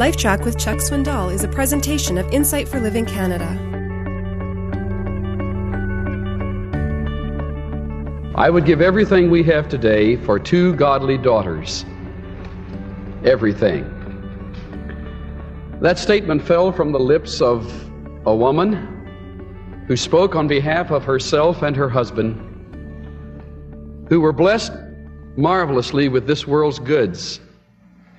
[0.00, 3.44] LifeTrac with Chuck Swindoll is a presentation of Insight for Living Canada.
[8.34, 11.84] I would give everything we have today for two godly daughters.
[13.26, 13.84] Everything.
[15.82, 17.70] That statement fell from the lips of
[18.24, 22.38] a woman who spoke on behalf of herself and her husband,
[24.08, 24.72] who were blessed
[25.36, 27.40] marvelously with this world's goods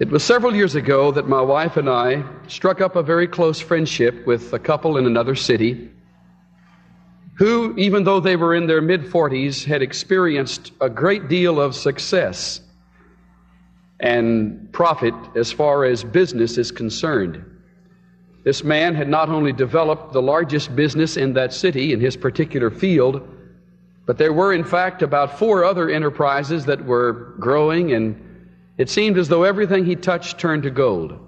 [0.02, 3.60] it was several years ago that my wife and I struck up a very close
[3.60, 5.92] friendship with a couple in another city
[7.36, 11.76] who, even though they were in their mid 40s, had experienced a great deal of
[11.76, 12.62] success
[14.00, 17.46] and profit as far as business is concerned.
[18.44, 22.72] This man had not only developed the largest business in that city in his particular
[22.72, 23.22] field,
[24.08, 28.30] but there were, in fact, about four other enterprises that were growing and
[28.78, 31.20] it seemed as though everything he touched turned to gold.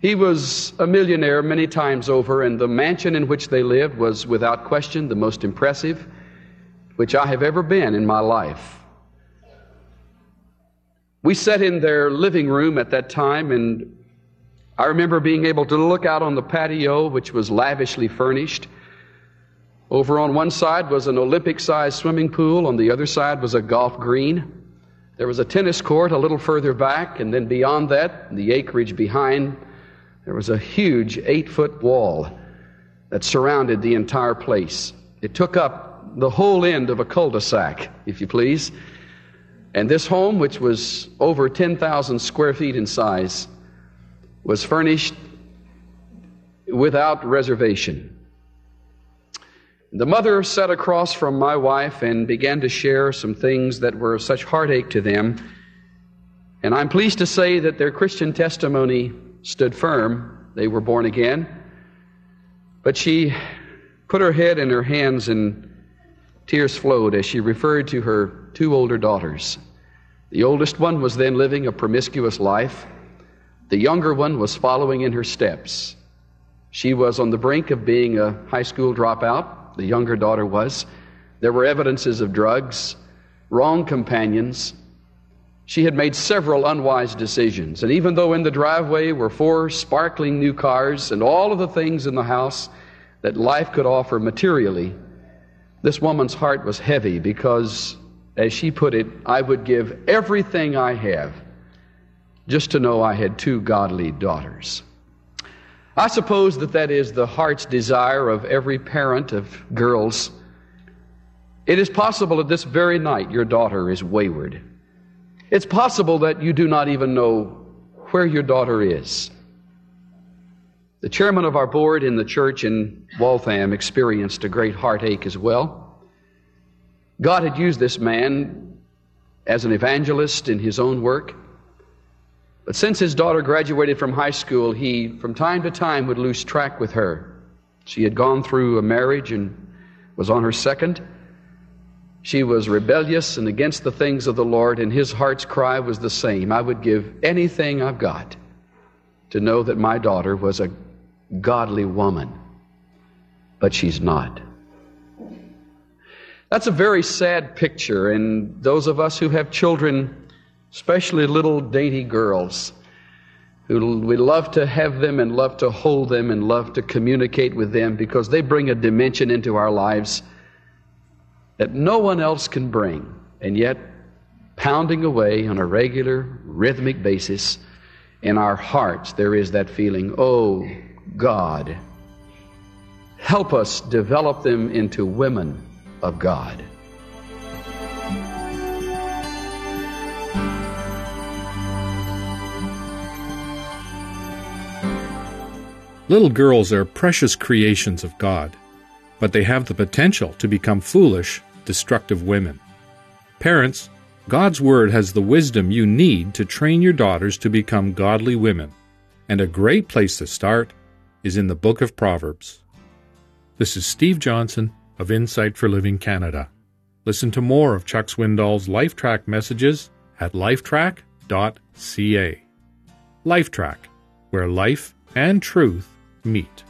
[0.00, 4.26] He was a millionaire many times over, and the mansion in which they lived was
[4.26, 6.06] without question the most impressive
[6.96, 8.80] which I have ever been in my life.
[11.22, 13.96] We sat in their living room at that time, and
[14.76, 18.68] I remember being able to look out on the patio, which was lavishly furnished.
[19.90, 23.54] Over on one side was an Olympic sized swimming pool, on the other side was
[23.54, 24.63] a golf green.
[25.16, 28.96] There was a tennis court a little further back, and then beyond that, the acreage
[28.96, 29.56] behind,
[30.24, 32.36] there was a huge eight foot wall
[33.10, 34.92] that surrounded the entire place.
[35.22, 38.72] It took up the whole end of a cul de sac, if you please.
[39.74, 43.46] And this home, which was over 10,000 square feet in size,
[44.42, 45.14] was furnished
[46.72, 48.23] without reservation.
[49.96, 54.18] The mother sat across from my wife and began to share some things that were
[54.18, 55.36] such heartache to them.
[56.64, 60.50] And I'm pleased to say that their Christian testimony stood firm.
[60.56, 61.46] They were born again.
[62.82, 63.34] But she
[64.08, 65.70] put her head in her hands and
[66.48, 69.58] tears flowed as she referred to her two older daughters.
[70.30, 72.84] The oldest one was then living a promiscuous life.
[73.68, 75.94] The younger one was following in her steps.
[76.72, 80.86] She was on the brink of being a high school dropout the younger daughter was.
[81.40, 82.96] There were evidences of drugs,
[83.50, 84.74] wrong companions.
[85.66, 87.82] She had made several unwise decisions.
[87.82, 91.68] And even though in the driveway were four sparkling new cars and all of the
[91.68, 92.68] things in the house
[93.22, 94.94] that life could offer materially,
[95.82, 97.96] this woman's heart was heavy because,
[98.36, 101.32] as she put it, I would give everything I have
[102.48, 104.82] just to know I had two godly daughters.
[105.96, 110.32] I suppose that that is the heart's desire of every parent of girls.
[111.66, 114.60] It is possible that this very night your daughter is wayward.
[115.50, 117.64] It's possible that you do not even know
[118.10, 119.30] where your daughter is.
[121.00, 125.38] The chairman of our board in the church in Waltham experienced a great heartache as
[125.38, 126.00] well.
[127.20, 128.78] God had used this man
[129.46, 131.34] as an evangelist in his own work.
[132.64, 136.44] But since his daughter graduated from high school, he, from time to time, would lose
[136.44, 137.30] track with her.
[137.84, 139.54] She had gone through a marriage and
[140.16, 141.02] was on her second.
[142.22, 145.98] She was rebellious and against the things of the Lord, and his heart's cry was
[145.98, 148.34] the same I would give anything I've got
[149.30, 150.70] to know that my daughter was a
[151.40, 152.32] godly woman.
[153.58, 154.40] But she's not.
[156.50, 160.23] That's a very sad picture, and those of us who have children
[160.74, 162.72] especially little dainty girls
[163.68, 167.54] who we love to have them and love to hold them and love to communicate
[167.54, 170.24] with them because they bring a dimension into our lives
[171.58, 173.06] that no one else can bring.
[173.40, 173.78] And yet,
[174.56, 177.58] pounding away on a regular, rhythmic basis
[178.22, 180.68] in our hearts, there is that feeling, oh
[181.16, 181.78] God,
[183.18, 185.64] help us develop them into women
[186.02, 186.64] of God.
[196.06, 198.54] Little girls are precious creations of God,
[199.20, 202.60] but they have the potential to become foolish, destructive women.
[203.38, 203.88] Parents,
[204.28, 208.70] God's Word has the wisdom you need to train your daughters to become godly women,
[209.30, 210.74] and a great place to start
[211.22, 212.62] is in the book of Proverbs.
[213.56, 216.50] This is Steve Johnson of Insight for Living Canada.
[217.06, 219.88] Listen to more of Chuck Swindoll's LifeTrac messages
[220.20, 222.42] at lifetrac.ca.
[223.24, 223.76] LifeTrac,
[224.28, 225.93] where life and truth
[226.24, 226.64] meet.